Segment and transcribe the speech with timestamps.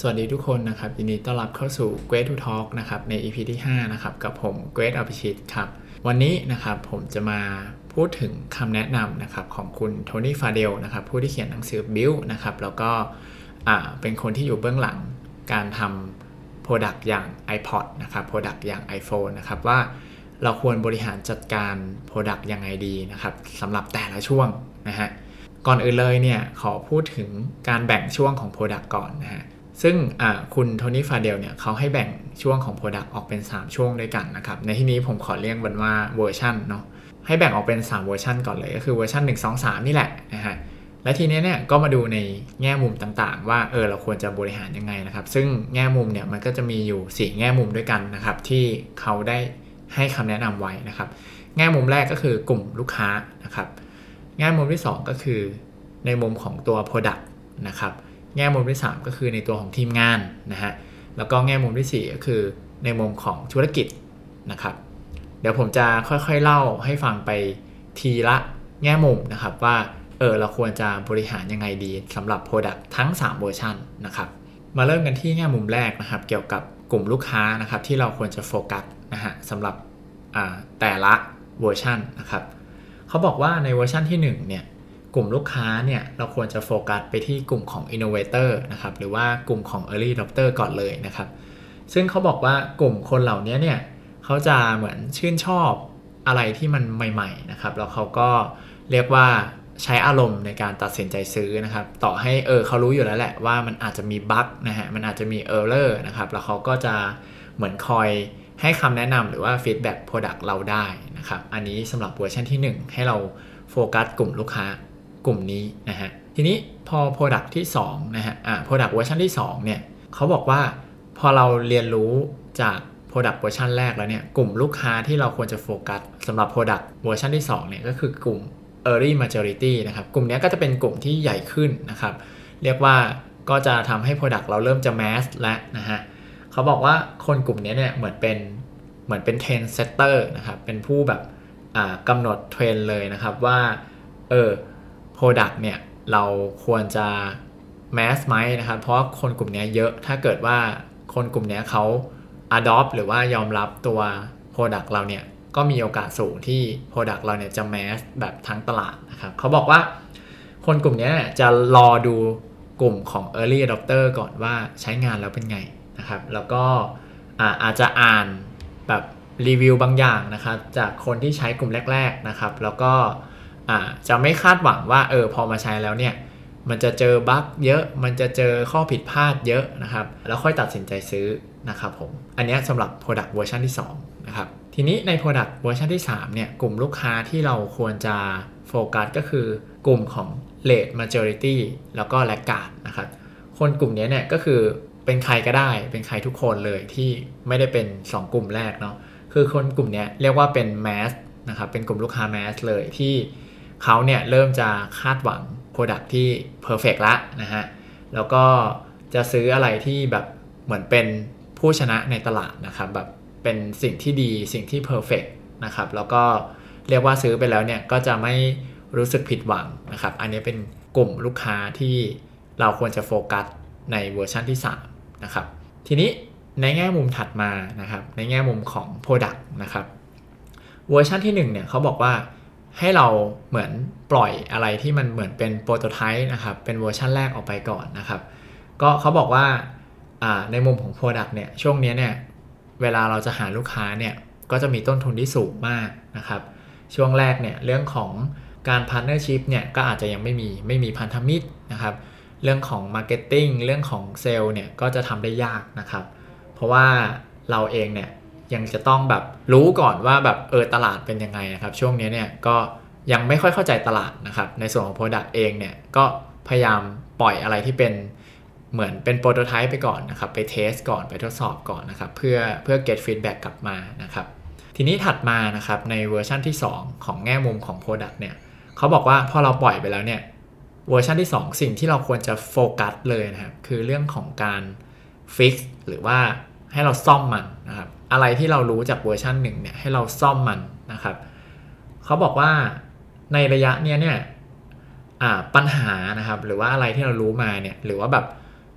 [0.00, 5.68] สวัสดีทุกคนนะครับ ยินดีต้อนรับเข้าสู่ Great to Talk นะครับใน EP ที่ 5 นะครับ กับผม Great อภิชิตครับ
[6.06, 7.40] วันนี้นะครับผมจะมา
[7.94, 12.90] พูดถึงคำแนะนำนะครับของคุณโทนี่ฟาเดลนะครับผู้ที่เขียนหนังสือ Build นะครับแล้วก็
[14.00, 14.98] เป็นคนที่อยู่เบื้องหลัง
[15.52, 17.26] การทำ Product อย่าง
[17.56, 19.78] iPod นะครับ Product อย่าง iPhone นะครับว่า
[20.42, 21.74] เราควรบริหารจัดการ
[22.10, 24.48] Product ยังไงดีนะครับสำหรับแต่ละช่วง
[24.88, 25.08] นะฮะ
[25.66, 27.30] ก่อนอื่นเลยเนี่ยขอพูดถึง
[27.68, 29.44] การแบ่งช่วงของ Product ก่อนนะฮะ
[29.82, 29.96] ซึ่ง
[30.54, 32.08] คุณ Tony Fadell เนี่ยเขาให้แบ่ง
[32.42, 36.84] ช่วงของ Product ออกเป็น 3 ช่วงด้วยกันนะครับ ในที่นี้ผมขอเรียกมันว่าเวอร์ชันเนาะ
[37.26, 40.56] ให้แบ่งออกเป็น 3 เวอร์ชันก่อนเลย ก็คือเวอร์ชัน1 2 3 นี่แหละนะฮะ
[41.04, 42.18] และทีนี้เนี่ยก็มาดูใน
[42.62, 48.64] แง่มุมต่างๆ ว่าเออเราควรจะบริหารยังไงนะครับ ซึ่งแง่มุมเนี่ยมันก็จะมีอยู่ 4 แง่มุมด้วยกันนะครับที่
[49.00, 49.38] เขาได้
[49.94, 51.08] ให้คำแนะนำไว้นะครับ
[51.56, 53.08] แง่มุมแรกก็คือกลุ่มลูกค้า
[53.44, 53.68] นะครับ
[54.38, 55.40] แง่มุมที่ 2 ก็คือ
[56.06, 57.22] ในมุมของตัว Product
[57.68, 57.92] นะครับ
[58.36, 60.18] แง่มุมที่ 3 ก็คือในตัวของทีมงาน
[60.52, 60.72] นะฮะ
[61.16, 62.40] แล้วก็แง่มุมที่ 4 ก็คือ
[62.84, 63.86] ในมุมของธุรกิจ
[64.50, 64.74] นะครับ
[65.40, 67.30] เดี๋ยวผมจะค่อยๆเล่าให้ฟังไป
[68.00, 68.36] ทีละ
[68.82, 69.76] แง่มุมนะครับว่า
[70.18, 73.74] เออเราควรจะบริหารยังไงดีสำหรับ Product ทั้ง 3 เวอร์ชัน
[74.06, 74.28] นะครับ
[74.76, 79.74] มาเริ่มกันที่แง่มุมแรกนะครับ เกี่ยวกับกลุ่มลูกค้านะครับที่เราควรจะโฟกัสนะฮะสำหรับ
[80.80, 81.14] แต่ละ
[81.60, 82.42] เวอร์ชันนะครับ
[83.08, 84.64] เขาบอกว่าในเวอร์ชันที่1เนี่ย
[85.16, 91.28] กลุ่มลูกค้าเนี่ยเราควรจะโฟกัสไปที่กลุ่มของ Innovator นะครับหรือว่ากลุ่มของ Early Adopter ก่อนเลยนะครับ
[91.92, 93.78] ซึ่งเขาบอกว่ากลุ่มคนเหล่านี้เนี่ย
[94.24, 95.72] เขาจะเหมือนชื่นชอบ
[96.26, 98.28] อะไรที่มันใหม่ๆนะครับแล้วเขาก็
[98.90, 99.26] เรียกว่า
[99.82, 106.94] ใช้อารมณ์ในการตัดสินใจซื้อนะครับ ต่อให้เออเขารู้อยู่แล้วแหละว่ามันอาจจะมีบั๊กนะฮะมันอาจจะมี error นะครับแล้วเขาก็จะ
[107.56, 108.08] เหมือนคอย
[108.60, 110.86] ให้คำแนะนำหรือว่า feedback Product เราได้
[111.18, 113.16] นะครับ อันนี้สำหรับเวอร์ชันที่ 1 ให้เรา
[113.70, 114.66] โฟกัสกลุ่มลูกค้า
[115.26, 116.56] กลุ่มนี้นะฮะทีนี้
[116.88, 119.80] พอ Product ที่2นะฮะอ่า Product เวอร์ชันที่2เนี่ย
[120.14, 120.60] เขาบอกว่า
[121.18, 122.12] พอเราเรียนรู้
[122.60, 122.78] จาก
[123.10, 128.40] Product เวอร์ชันแรกแล้วเนี่ยกลุ่มลูกค้าที่เราควรจะโฟกัสสำหรับ Product เวอร์ชันที่2เนี่ยก็คือกลุ่ม
[128.90, 132.14] Early Majority นะครับกลุ่มนี้ก็จะเป็นกลุ่มที่ใหญ่ขึ้นนะครับ
[132.62, 132.96] เรียกว่า
[133.50, 135.98] ก็จะทำให้ Product เราเริ่มจะ mass แล้วนะฮะ
[136.52, 136.94] เขาบอกว่า
[137.26, 138.38] คนกลุ่มนี้เนี่ยเหมือนเป็น
[139.06, 141.20] เหมือนเป็น trendsetter นะครับเป็นผู้แบบ
[142.08, 143.58] กำหนดเทรนด์เลยนะครับว่า
[144.30, 144.50] เออ
[145.18, 145.78] Product เนี่ย
[146.12, 146.24] เรา
[146.64, 147.06] ควรจะ
[147.94, 150.58] mass ไหมนะครับเพราะคนกลุ่มนี้เยอะถ้าเกิดว่า
[151.14, 151.84] คนกลุ่มนี้เขา
[152.58, 154.00] adopt หรือว่ายอมรับตัว
[154.54, 155.24] Product เราเนี่ย
[155.56, 156.62] ก็มีโอกาสสูงที่
[156.92, 159.80] Product เราเนี่ยจะ mass แบบทั้งตลาดนะครับเขาบอกว่า
[160.66, 161.10] คนกลุ่มนี้
[161.40, 162.16] จะรอดู
[162.80, 165.58] กลุ่มของ Early Adopter ก่อนว่าใช้งานแล้วเป็นไง
[165.98, 166.64] นะครับ แล้วก็
[167.62, 168.26] อาจจะอ่าน
[168.88, 169.02] แบบ
[169.46, 172.92] รีวิวบางอย่างนะครับ จากคนที่ใช้กลุ่มแรก ๆนะครับ แล้วก็
[174.08, 176.14] จะไม่คาดหวังว่าเออพอมาใช้แล้วเนี่ย
[176.68, 181.26] มันจะเจอบั๊กเยอะ มันจะเจอข้อผิดพลาดเยอะนะครับ แล้วค่อยตัดสินใจซื้อ
[181.70, 188.16] นะครับผม อันนี้สำหรับ Product เวอร์ชันที่2นะครับ ทีนี้ใน Product เวอร์ชันที่3เนี่ย กลุ่มลูกค้าที่เราควรจะ
[188.68, 189.46] โฟกัสก็คือ
[189.86, 190.28] กลุ่มของ
[190.68, 191.56] Late Majority
[191.96, 193.08] แล้วก็ l a g g a r d นะครับ
[193.58, 194.60] คนกลุ่มนี้เนี่ยก็คือ
[195.04, 197.10] เป็นใครก็ได้ เป็นใครทุกคนเลยที่
[197.48, 198.94] ไม่ได้เป็น 2 กลุ่มแรกเนาะ
[199.32, 201.12] คือคนกลุ่มนี้เรียกว่าเป็น mass
[201.48, 203.14] นะครับ เป็นกลุ่มลูกค้า mass เลยที่
[203.82, 204.68] เขาเนี่ยเริ่มจะ
[205.00, 205.42] คาดหวัง
[205.74, 206.28] Product ที่
[206.66, 207.64] Perfect ละนะฮะ
[208.14, 208.44] แล้วก็
[209.14, 210.24] จะซื้ออะไรที่แบบ
[210.64, 211.06] เหมือนเป็น
[211.58, 213.08] ผู้ชนะในตลาดนะครับแบบ
[213.42, 215.28] เป็นสิ่งที่ดีสิ่งที่ Perfect
[215.64, 216.22] นะครับแล้วก็
[216.88, 218.34] เรียกว่าซื้อไปแล้วเนี่ยก็จะไม่
[218.96, 220.56] รู้สึกผิดหวังนะครับ อันนี้เป็น
[220.96, 221.96] กลุ่มลูกค้าที่
[222.60, 223.44] เราควรจะโฟกัส
[223.92, 224.58] ในเวอร์ชันที่
[224.90, 225.46] 3นะครับ
[225.86, 226.10] ทีนี้
[226.60, 227.50] ในแง่มุมถัดมา
[227.80, 229.84] นะครับในแง่มุมของ Product นะครับ
[230.90, 232.12] เวอร์ชันที่1เนี่ยเขาบอกว่า
[232.78, 233.06] ให้เรา
[233.48, 233.70] เหมือน
[234.12, 238.20] ปล่อยอะไรที่มันเหมือนเป็น prototype นะครับ เป็นเวอร์ชันแรกออกไปก่อนนะครับ
[238.82, 239.46] ก็เขาบอกว่า
[240.52, 242.14] ในมุมของ Product เนี่ยช่วงนี้เนี่ย
[242.82, 244.14] เวลาเราจะหาลูกค้าเนี่ย
[244.50, 246.42] ก็จะมีต้นทุนที่สูงมากนะครับ
[246.94, 248.12] ช่วงแรกเนี่ยเรื่องของ
[248.68, 251.94] การ partnership เนี่ยก็อาจจะยังไม่มีไม่มีพันธมิตรนะครับ
[252.42, 256.04] เรื่องของ marketing เรื่องของเซลล์เนี่ยก็จะทำได้ยากนะครับ
[256.54, 256.86] เพราะว่า
[257.50, 258.10] เราเองเนี่ย
[258.54, 262.56] ยังจะต้องแบบรู้ก่อนว่าแบบเออตลาดเป็นยังไงนะครับ ช่วงนี้เนี่ยก็
[263.12, 266.04] ยังไม่ค่อยเข้าใจตลาดนะครับ ในส่วนของ Product เองเนี่ยก็
[266.48, 266.80] พยายาม
[267.20, 267.92] ปล่อยอะไรที่เป็น
[268.72, 274.26] เหมือนเป็น prototype ไปก่อนนะครับ ไป test ก่อนไปทดสอบก่อนนะครับ เพื่อเพื่อ get feedback กลับมานะครับ
[274.76, 278.34] ทีนี้ถัดมานะครับในเวอร์ชันที่ 2 ของแง่มุมของ Product เนี่ย
[278.76, 280.20] เขาบอกว่าพอเราปล่อยไปแล้วเนี่ย
[280.90, 284.62] เวอร์ชันที่ 2 สิ่งที่เราควรจะโฟกัสเลยนะครับ คือเรื่องของการ
[285.36, 285.56] fix
[285.88, 286.18] หรือว่า
[286.72, 290.60] ให้เราซ่อมมันนะครับ อะไรที่เรารู้จากเวอร์ชันหนึ่งเนี่ยให้เราซ่อมมัน
[290.92, 291.16] นะครับ
[292.04, 292.50] เขาบอกว่า
[293.32, 294.16] ในระยะเนี้ยเนี่ย
[295.54, 298.24] ปัญหานะครับ หรือว่าอะไรที่เรารู้มาเนี่ยหรือว่าแบบ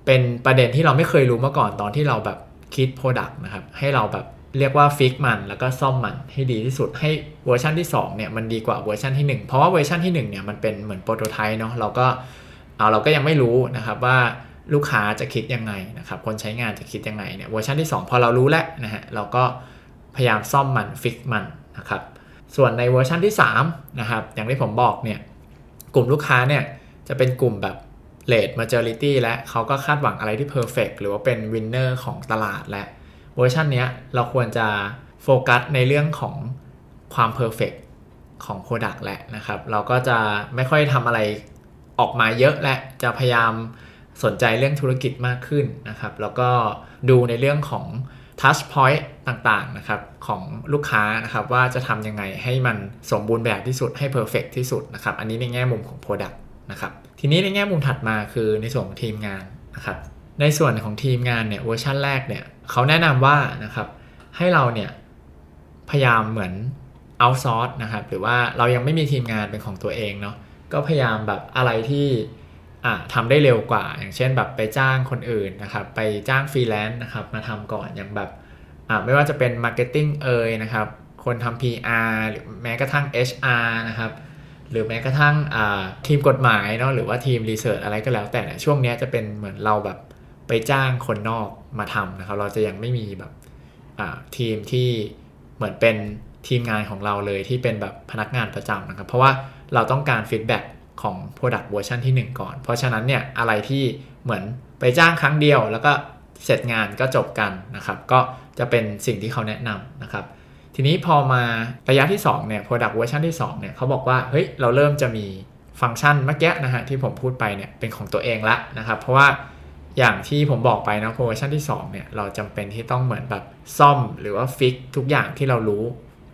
[0.06, 2.38] เป็นประเด็นที่เราไม่เคยรู้มาก่อนตอนที่เราแบบ
[2.74, 4.26] คิด Product นะครับ ให้เราแบบ
[4.58, 7.10] เรียกว่า fix มันแล้วก็ซ่อมมันให้ดีที่สุดให้
[7.46, 12.06] เวอร์ชันที่2เนี่ยมันดีกว่าเวอร์ชันที่ 1 เพราะว่าเวอร์ชันที่1เนี่ยมันเป็นเหมือน prototype เนาะเราก็
[12.76, 14.18] เอาเราก็ยังไม่รู้นะครับว่า
[14.74, 19.44] ลูกค้าจะคิดยังไงนะครับคนใช้งานจะคิดยังไงเนี่ยเวอร์ชันที่ 2 พอเรารู้แล้วนะฮะเราก็
[20.16, 21.44] พยายามซ่อมมัน fix มัน
[21.78, 22.02] นะครับ
[22.56, 23.34] ส่วนในเวอร์ชันที่
[23.64, 25.18] 3นะครับอย่างที่ผมบอกเนี่ย
[25.94, 26.62] กลุ่มลูกค้าเนี่ย
[27.08, 27.76] จะเป็นกลุ่มแบบ
[28.32, 32.84] late majority และเขาก็คาดหวังอะไรที่ perfect หรือว่าเป็น winner ของตลาดและ
[33.36, 33.84] เวอร์ชันนี้
[34.14, 34.66] เราควรจะ
[35.22, 36.36] โฟกัสในเรื่องของ
[37.14, 37.76] ความ perfect
[38.44, 40.18] ของ Product แหละนะครับ เราก็จะ
[40.54, 41.20] ไม่ค่อยทำอะไร
[42.00, 43.52] ออกมาเยอะและจะพยายาม
[44.24, 46.50] สนใจเรื่องธุรกิจมากขึ้นนะครับ แล้วก็
[47.10, 47.86] ดูในเรื่องของ
[48.40, 52.76] touch point ต่างๆนะครับของลูกค้านะครับว่าจะทำยังไงให้มัน
[53.10, 56.36] สมบูรณ์แบบที่สุดให้ perfect ที่สุดนะครับ อันนี้ในแง่มุมของ Product
[56.70, 59.44] นะครับทีนี้ในแง่มุมถัดมาคือในส่วนของทีมงาน
[59.76, 59.98] นะครับ
[60.40, 63.88] ในส่วนของทีมงานเนี่ยเวอร์ชันแรกเนี่ยเขาแนะนำว่านะครับ
[64.36, 64.90] ให้เราเนี่ย
[65.90, 66.52] พยายามเหมือน
[67.18, 70.36] เอาซอร์สนะครับหรือว่าเรายังไม่มีทีมงานเป็นของตัวเองเนาะ
[70.72, 72.06] ก็พยายามแบบอะไรที่
[73.14, 78.30] ทำได้เร็วกว่า อย่างเช่นแบบไปจ้างคนอื่นนะครับ ไปจ้างฟรีแลนซ์นะครับ มาทำก่อนอย่างแบบ
[79.04, 80.86] ไม่ว่าจะเป็น marketing เอยนะครับ
[81.24, 84.12] คนทำ PR หรือแม้กระทั่ง HR นะครับ
[84.70, 85.34] หรือแม้กระทั่ง
[86.06, 89.98] ทีมกฎหมายเนาะหรือว่าทีม research อะไรก็แล้ว แต่ช่วงนี้จะเป็นเหมือนเราแบบ
[90.48, 91.48] ไปจ้างคนนอก
[91.78, 93.32] มาทำนะครับ เราจะยังไม่มีแบบ
[94.36, 94.88] ทีมที่
[95.56, 95.96] เหมือนเป็น
[96.48, 99.30] ทีมงานของเราเลยที่เป็นแบบพนักงานประจำนะครับ เพราะว่า
[99.74, 100.64] เราต้องการ feedback
[101.02, 103.82] ของ Product เวอร์ชันที่ 1 ก่อน เพราะฉะนั้นเนี่ยอะไรที่
[104.24, 104.42] เหมือน
[104.80, 105.92] ไปจ้างครั้งเดียว แล้วก็
[106.44, 108.18] เสร็จงานก็จบกันนะครับ ก็
[108.58, 110.24] จะเป็นสิ่งที่เขาแนะนำนะครับ
[110.74, 111.42] ทีนี้พอมา
[111.90, 115.26] ระยะที่ 2 เนี่ย Product เวอร์ชันที่ 2 เนี่ยเขาบอกว่า เฮ้ย เราเริ่มจะมี
[115.80, 119.26] ฟังก์ชันเมื่อกี้นะฮะที่ผมพูดไปเนี่ยเป็นของตัวเองละนะครับ เพราะว่า
[119.98, 123.44] อย่างที่ผมบอกไปนะเวอร์ชันที่ 2 เนี่ยเราจำเป็นที่ต้องเหมือนแบบ
[123.78, 125.84] ซ่อมหรือว่า fix ทุกอย่างที่เรารู้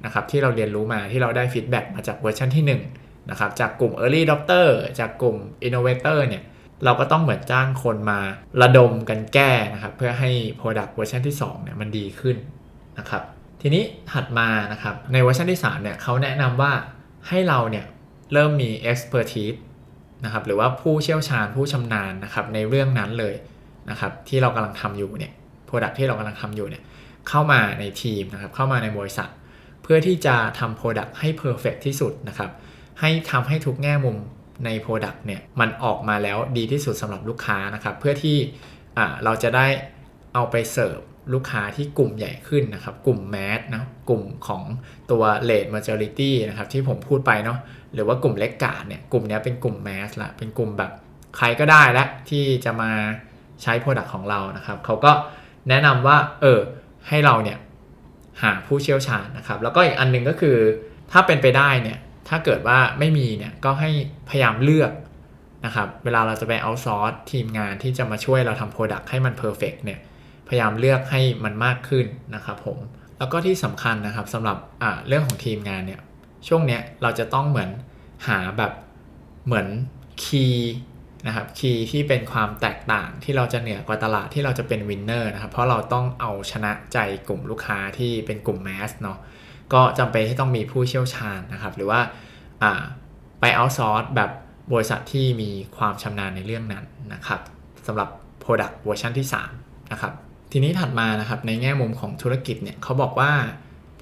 [0.05, 4.69] นะครับที่เราเรียนรู้มาที่เราได้ feedback มาจากเวอร์ชันที่ 1 นะครับจากกลุ่ม Early Adopter
[4.99, 5.37] จากกลุ่ม
[5.67, 6.43] Innovator เนี่ย
[6.85, 8.21] เราก็ต้องเหมือนจ้างคนมา
[8.63, 10.31] ระดมกันแก้นะครับเพื่อให้
[10.61, 12.37] Product เวอร์ชันที่2เนี่ยมันดีขึ้น
[12.99, 13.23] นะครับ
[13.61, 13.83] ทีนี้
[14.13, 16.73] ถัดมานะครับในเวอร์ชันที่3เนี่ยเขาแนะนำว่า
[17.29, 17.87] ให้เราเนี่ย
[18.33, 19.59] เริ่มมี expertise
[20.25, 23.35] นะครับหรือว่าผู้เชี่ยวชาญผู้ชำนาญนะครับในเรื่องนั้นเลย
[23.91, 25.33] นะครับที่เรากำลังทำอยู่เนี่ย
[25.69, 26.83] product ที่เรากำลังทำอยู่เนี่ย
[27.29, 29.29] เข้ามาในทีมนะครับเข้ามาในบริษัท
[29.83, 32.51] เพื่อที่จะทำ product ให้ perfect ที่สุดนะครับ
[33.01, 34.17] ให้ทำให้ทุกแง่มุม
[34.65, 38.37] ใน product เนี่ยมันออกมาแล้วดีที่สุดสำหรับลูกค้านะครับ เพื่อที่
[39.25, 39.67] เราจะได้
[40.35, 40.99] เอาไปเสิร์ฟ
[41.35, 44.63] ลูกค้าที่กลุ่มใหญ่ขึ้นนะครับ กลุ่มแมสนะกลุ่มของ
[45.11, 47.59] ตัว late majority นะครับที่ผมพูดไปเนาะ
[47.95, 50.93] หรือว่ากลุ่มเล็กกาดเนี่ยกลุ่มนี้เป็นกลุ่มแมสละเป็นกลุ่มแบบ
[51.37, 52.91] ใครก็ได้และที่จะมา
[53.63, 55.13] ใช้ Product ของเรานะครับเขาก็
[55.69, 56.61] แนะนำว่าเออ
[57.09, 57.59] ให้เราเนี่ย
[58.43, 60.57] หาผู้เชี่ยวชาญนะครับ แล้วก็อีกอันนึงก็คือ
[61.13, 61.99] ถ้าเป็นไปได้เนี่ย
[62.29, 63.91] ถ้าเกิดว่าไม่มีเนี่ยก็ให้
[64.29, 64.93] พยายามเลือก
[65.65, 69.99] นะครับเวลาเราจะไป outsource ทีมงานที่จะมาช่วยเราทำ Product ให้มัน perfect เนี่ย
[70.49, 72.79] พยายามเลือกให้มันมากขึ้นนะครับผม
[73.19, 74.57] แล้วก็ที่สำคัญนะครับสำหรับ
[75.09, 76.01] เรื่องของทีมงานเนี่ย
[76.49, 77.71] ช่วงเนี้ยเราจะต้องเหมือน
[78.29, 78.73] หาแบบ
[79.47, 79.67] เหมือน
[80.25, 80.73] key
[81.27, 86.99] นะครับ key ที่เป็นความแตกต่างที่เราจะเหนือกว่าตลาดที่เราจะเป็น winner นะครับเพราะเราต้องเอาชนะใจ
[87.29, 89.19] กลุ่มลูกค้าที่เป็นกลุ่ม mass เนาะ
[89.75, 92.01] ก็จำเป็นที่ต้องมีผู้เชี่ยวชาญนะครับ หรือว่า
[93.41, 94.31] ไปเอา source แบบ
[94.73, 97.41] บริษัทที่มีความชำนาญในเรื่องนั้นนะครับ
[97.87, 98.09] สำหรับ
[98.45, 99.27] Product เวอร์ชันที่
[99.59, 100.13] 3นะครับ
[100.53, 103.33] ทีนี้ถัดมานะครับในแง่มุมของธุรกิจเนี่ยเขาบอกว่า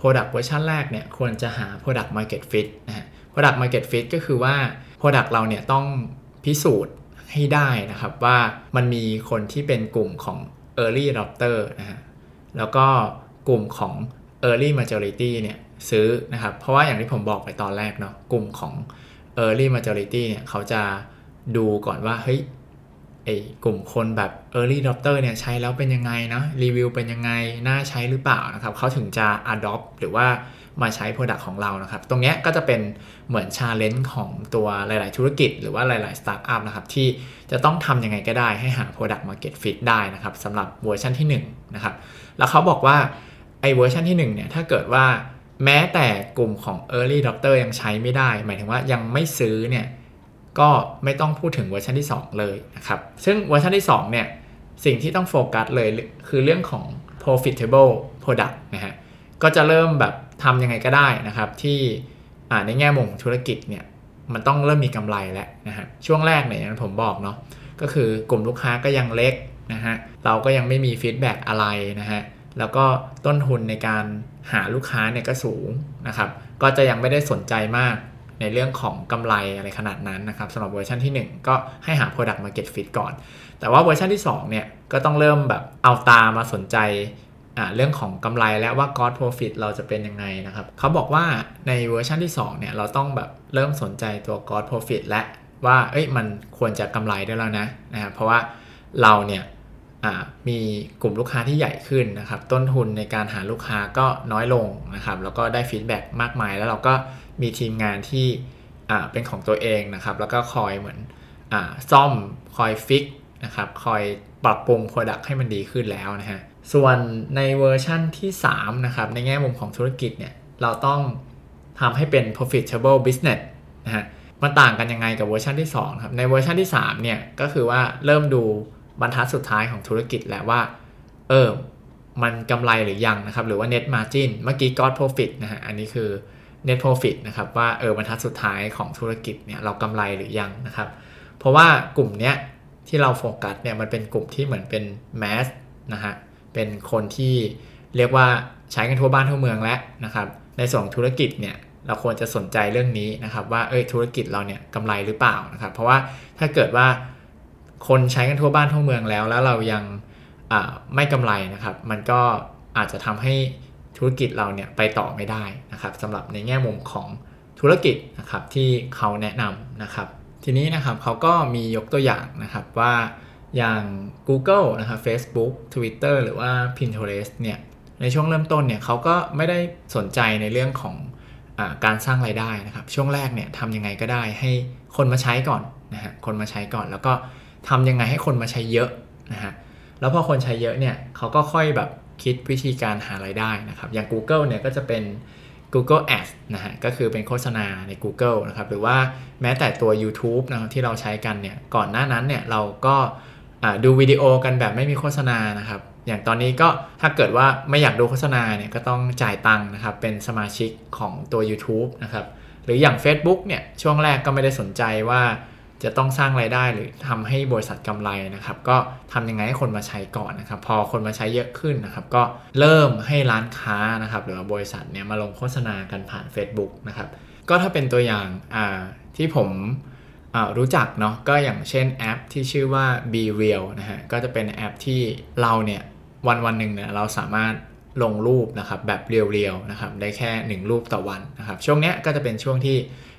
[0.00, 4.54] Product เวอร์ชันแรกเนี่ยควรจะหา Product Market Fit นะฮะ Product Market Fit ก็คือว่า
[5.00, 5.86] Product เราเนี่ยต้อง
[6.44, 6.94] พิสูจน์
[7.32, 8.36] ให้ได้นะครับว่า
[8.76, 10.38] มันมีคนที่เป็นกลุ่มของ
[10.82, 11.98] Early Adopter นะฮะ
[12.56, 12.86] แล้วก็
[13.48, 13.94] กลุ่มของ
[14.48, 15.58] Early Majority เนี่ย
[15.90, 18.74] ซื้อนะครับ เพราะว่าอย่างที่ผมบอกไปตอนแรกเนาะกลุ่มของ
[19.44, 20.82] Early Majority เนี่ยเขาจะ
[21.56, 22.40] ดูก่อนว่าเฮ้ย
[23.24, 23.30] ไอ
[23.64, 27.30] กลุ่มคนแบบ early adopter เนี่ยใช้แล้วเป็นยังไงนะรีวิวเป็นยังไง
[27.66, 30.26] น่าใช้หรือเปล่านะครับเขาถึงจะ adopt หรือว่า
[30.82, 32.80] มาใช้ Product ของเรานะครับ ตรงนี้ก็จะเป็น
[33.28, 37.06] เหมือน challenge ของตัวหลาย ๆ ธุรกิจ หรือว่าหลาย ๆ startup นะครับที่
[37.50, 41.94] จะต้องทำยังไงก็ได้ให้หา Product Market Fit ได้นะครับสำหรับเวอร์ชันที่1นะครับ
[42.38, 42.96] แล้วเขาบอกว่า
[43.64, 45.06] ไอเวอร์ชันที่1เนี่ยถ้าเกิดว่า
[45.64, 46.06] แม้แต่
[46.38, 49.86] กลุ่มของ early adopter ยังใช้ไม่ได้ หมายถึงว่ายังไม่ซื้อเนี่ย
[50.58, 50.68] ก็
[51.04, 54.26] ไม่ต้องพูดถึงเวอร์ชันที่ 2 เลยนะครับ ซึ่งเวอร์ชันที่ 2 เนี่ย
[54.84, 55.88] สิ่งที่ต้องโฟกัสเลย
[56.28, 56.84] คือเรื่องของ
[57.22, 57.90] profitable
[58.22, 58.94] product นะฮะ
[59.42, 61.78] ก็จะเริ่มแบบทำยังไงก็ได้นะครับ ที่
[62.66, 63.84] ในแง่มุมธุรกิจเนี่ย
[64.32, 67.36] มันต้องเริ่มมีกำไรแล้วนะฮะช่วงแรกเนี่ยผมบอกเนาะ
[67.80, 69.34] ก็คือกลุ่มลูกค้าก็ยังเล็ก
[69.72, 69.94] นะฮะ
[70.24, 71.64] เราก็ยังไม่มีฟีดแบ็กอะไร
[72.00, 72.20] นะฮะ
[72.58, 72.84] แล้วก็
[73.26, 74.04] ต้นทุนในการ
[74.52, 75.68] หาลูกค้าเนี่ยก็สูง
[76.08, 76.30] นะครับ
[76.62, 77.96] ก็จะยังไม่ได้สนใจมาก
[78.40, 83.12] ในเรื่องของกำไรอะไรขนาดนั้นนะครับสำหรับเวอร์ชันที่ 1 ก็ให้หา Product Market Fit ก่อน
[83.60, 86.78] แต่ว่าเวอร์ชันที่ 2 เนี่ย ก็ต้องเริ่มแบบเอาตามาสนใจ
[87.76, 91.24] เรื่องของกำไรและว่า God Profit เราจะเป็นยังไงนะครับเขาบอกว่า
[91.68, 95.22] ในเวอร์ชันที่ 2 เนี่ย เราต้องแบบเริ่มสนใจตัว God Profit และ
[95.66, 96.26] ว่าเอ้ยมัน
[96.58, 98.38] ควรจะกำไรได้แล้วนะนะครับเพราะว่า
[99.02, 99.42] เราเนี่ย
[100.48, 100.58] มี
[101.02, 106.94] กลุ่มลูกค้าที่ใหญ่ขึ้นนะครับ ต้นทุนในการหาลูกค้าก็น้อยลงนะครับ แล้วก็ได้ feedback มากมาย แล้วเราก็
[107.42, 108.26] มีทีมงานที่
[109.12, 111.54] เป็นของตัวเองนะครับ แล้วก็คอยเหมือน
[111.90, 112.12] ซ่อม
[112.56, 113.04] คอย fix
[113.44, 114.02] นะครับ คอย
[114.44, 116.40] ปรับปรุง Product ให้มันดีขึ้นแล้วนะฮะ
[116.72, 116.96] ส่วน
[117.36, 121.00] ในเวอร์ชั่นที่ 3 นะครับ ในแง่มุมของธุรกิจเนี่ย เราต้อง
[121.80, 123.40] ทำให้เป็น profitable business
[123.86, 124.04] นะฮะ
[124.42, 128.44] มันต่างกันยังไงกับเวอร์ชันที่2ครับ ในเวอร์ชันที่3เนี่ย ก็คือว่าเริ่มดู
[129.00, 130.60] บรรทัดสุดท้ายของธุรกิจแหละว่า
[131.28, 131.48] เออ
[132.22, 136.10] มันกำไรหรือยังนะครับ หรือว่า net margin เมื่อกี้ gross profit นะฮะ อันนี้คือ
[136.66, 140.88] net profit นะครับ ว่าเออบรรทัดสุดท้ายของธุรกิจเนี่ยเรากำไรหรือยังนะครับ
[141.38, 142.34] เพราะว่ากลุ่มเนี้ย
[142.88, 144.84] ที่เราโฟกัสเนี่ยมันเป็นกลุ่มที่เหมือนเป็น
[145.22, 145.46] mass
[145.92, 146.14] นะฮะ
[146.54, 147.34] เป็นคนที่
[147.96, 148.26] เรียกว่า
[148.72, 150.26] ใช้กันทั่วบ้านทั่วเมืองแล้วนะครับ
[150.58, 155.96] ในส่วนธุรกิจเนี่ยเราควรจะสนใจเรื่องนี้นะครับว่าเอ้ยธุรกิจเราเนี่ยกำไรหรือเปล่านะครับ เพราะว่า
[156.38, 156.86] ถ้าเกิดว่า
[157.88, 159.84] คนใช้กันทั่วบ้านทั่วเมืองแล้ว แล้วเรายัง
[160.94, 162.20] ไม่กำไรนะครับ มันก็
[162.76, 163.34] อาจจะทำให้
[163.96, 167.08] ธุรกิจเราเนี่ยไปต่อไม่ได้นะครับสำหรับในแง่มุมของ
[167.60, 170.08] ธุรกิจนะครับที่เขาแนะนำนะครับ
[170.44, 172.94] ทีนี้นะครับเขาก็มียกตัวอย่างนะครับว่า
[173.56, 173.82] อย่าง
[174.28, 177.58] Google นะครับ Facebook Twitter หรือว่า Pinterest เนี่ย
[178.00, 179.58] ในช่วงเริ่มต้นเนี่ยเขาก็ไม่ได้
[179.96, 180.96] สนใจในเรื่องของ
[181.58, 184.50] อการสร้างไรายได้นะครับ ช่วงแรกเนี่ยทำยังไงก็ได้ให้
[184.96, 185.62] คนมาใช้ก่อน
[185.94, 187.12] นะฮะคนมาใช้ก่อนแล้วก็
[187.68, 188.88] ทำยังไงให้คนมาใช้เยอะ
[189.32, 189.52] นะฮะ
[190.00, 191.90] แล้วพอคนใช้เยอะเนี่ยเขาก็ค่อยแบบ
[192.22, 195.02] คิดวิธีการหาไรายได้นะครับ อย่าง Google เนี่ยก็จะเป็น
[195.74, 198.96] Google Ads นะฮะก็คือเป็นโฆษณาใน Google นะครับ หรือว่า
[199.42, 202.96] แม้แต่ตัว YouTube นะครับที่เราใช้กันเนี่ยก่อนหน้านั้นเนี่ยเราก็
[203.84, 206.68] ดูวิดีโอกันแบบไม่มีโฆษณานะครับ อย่างตอนนี้ก็
[207.00, 212.26] ถ้าเกิดว่าไม่อยากดูโฆษณาเนี่ยก็ต้องจ่ายตังค์นะครับเป็นสมาชิกของตัว YouTube นะครับ
[212.64, 215.22] หรืออย่าง Facebook เนี่ยช่วงแรกก็ไม่ได้สนใจว่า
[215.82, 218.76] จะต้องสร้างไรายได้หรือทำให้บริษัทกำไรนะครับ ก็
[219.12, 222.22] ทำยังไงให้คนมาใช้ก่อนนะครับ พอคนมาใช้เยอะขึ้นนะครับ ก็
[222.58, 227.08] เริ่มให้ร้านค้านะครับ หรือบริษัทเนี่ยมาลงโฆษณากันผ่าน Facebook นะครับ
[227.48, 228.26] ก็ถ้าเป็นตัวอย่าง
[229.16, 229.50] ที่ผม
[230.58, 235.00] รู้จักเนาะก็อย่างเช่นแอปที่ชื่อว่า Be Real นะฮะก็จะเป็นแอปที่
[235.42, 235.82] เราเนี่ย
[236.28, 237.54] วันวันหนึ่งเนี่ยเราสามารถ
[238.02, 242.76] ลงรูปนะครับแบบเรียวๆนะครับได้แค่ 1 รูปต่อวันนะครับช่วงเนี้ยก็จะเป็นช่วงที่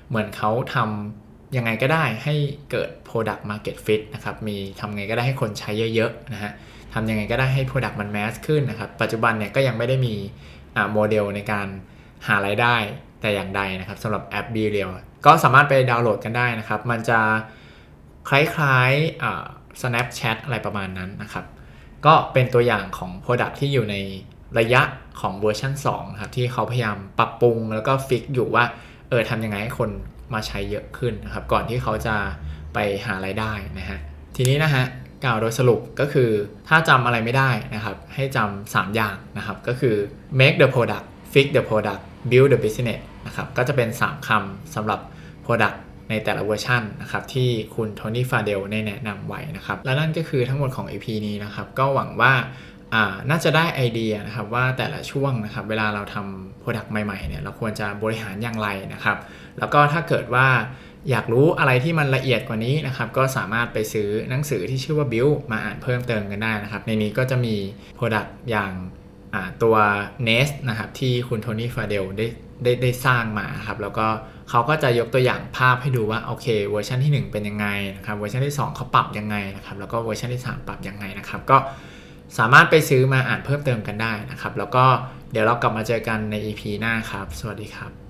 [0.08, 1.25] เหมือนเขาทำ
[1.56, 2.34] ยังไงก็ได้ให้
[2.70, 6.52] เกิด Product Market Fit นะครับ มีทำไงก็ได้ให้คนใช้เยอะๆนะฮะ
[6.94, 10.14] ทำยังไงก็ได้ให้ Product มันแมสขึ้นนะครับ ปัจจุบันเนี่ยก็ยังไม่ได้มี
[10.92, 11.66] โมเดลในการ
[12.26, 12.76] หารายได้
[13.20, 14.90] แต่อย่างใดนะครับสำหรับแอป b r e a l
[15.26, 17.20] ก็สามารถไปดาวน์โหลดกันได้นะครับ มันจะ
[18.28, 21.44] คล้ายๆ Snapchat อะไรประมาณนั้นนะครับ
[22.06, 23.96] ก็เป็นตัวอย่างของ Product ที่อยู่ใน
[24.58, 24.82] ระยะ
[25.20, 28.64] ของเวอร์ชัน2ครับที่เขาพยายามปรับปรุงแล้วก็ fix อยู่ว่า
[29.08, 29.90] เออทำยังไงให้คน
[30.34, 32.16] มาใช้เยอะขึ้นนะครับ ก่อนที่เขาจะ
[32.74, 33.98] ไปหารายได้นะฮะ
[34.36, 34.84] ทีนี้นะฮะ
[35.24, 36.30] กล่าวโดยสรุปก็คือ
[36.68, 39.96] ถ้าจำอะไรไม่ได้นะครับ ให้จำ3อย่างนะครับ ก็คือ
[40.40, 45.00] make the product fix the product build the business นะครับก็จะเป็น 3คำสำหรับ
[45.46, 45.76] product
[46.10, 52.32] ในแต่ละเวอร์ชันนะครับที่คุณ Tony Fadell ได้แนะนำไว้นะครับ และนั่นก็คือทั้งหมดของ EP นี้นะครับ ก็หวังว่า
[53.30, 59.18] น่าจะได้ไอเดียนะครับว่าแต่ละช่วงนะครับเวลาเราทำ Product ใหม่ๆเนี่ยเราควรจะบริหารอย่างไรนะครับ
[59.58, 60.46] แล้วก็ถ้าเกิดว่า
[61.10, 67.54] อยากรู้อะไรที่มันละเอียดกว่านี้นะครับก็สามารถไปซื้อหนังสือที่ชื่อว่า Build มาอ่านเพิ่มเติมกันได้นะครับ ในนี้ก็จะมี
[67.98, 68.72] Product อย่าง
[69.62, 69.76] ตัว
[70.28, 72.26] Nest นะครับที่คุณ Tony Fadell ได้
[72.62, 74.06] ได้ได้สร้างมาครับแล้วก็
[74.50, 77.66] เขาก็จะยกตัวอย่างภาพให้ดูว่าโอเคเวอร์ชันที่ 1 เป็นยังไง
[77.96, 81.56] นะครับเวอร์ชันที่ 2เขาปรับยังไงนะครับแล้วก็เวอร์ชันที่ 3 ปรับยังไงนะครับก็
[82.38, 84.84] สามารถไปซื้อมาอ่านเพิ่มเติมกันได้นะครับ แล้วก็
[85.32, 88.05] เดี๋ยวเรากลับมาเจอกันใน EP หน้าครับ สวัสดีครับ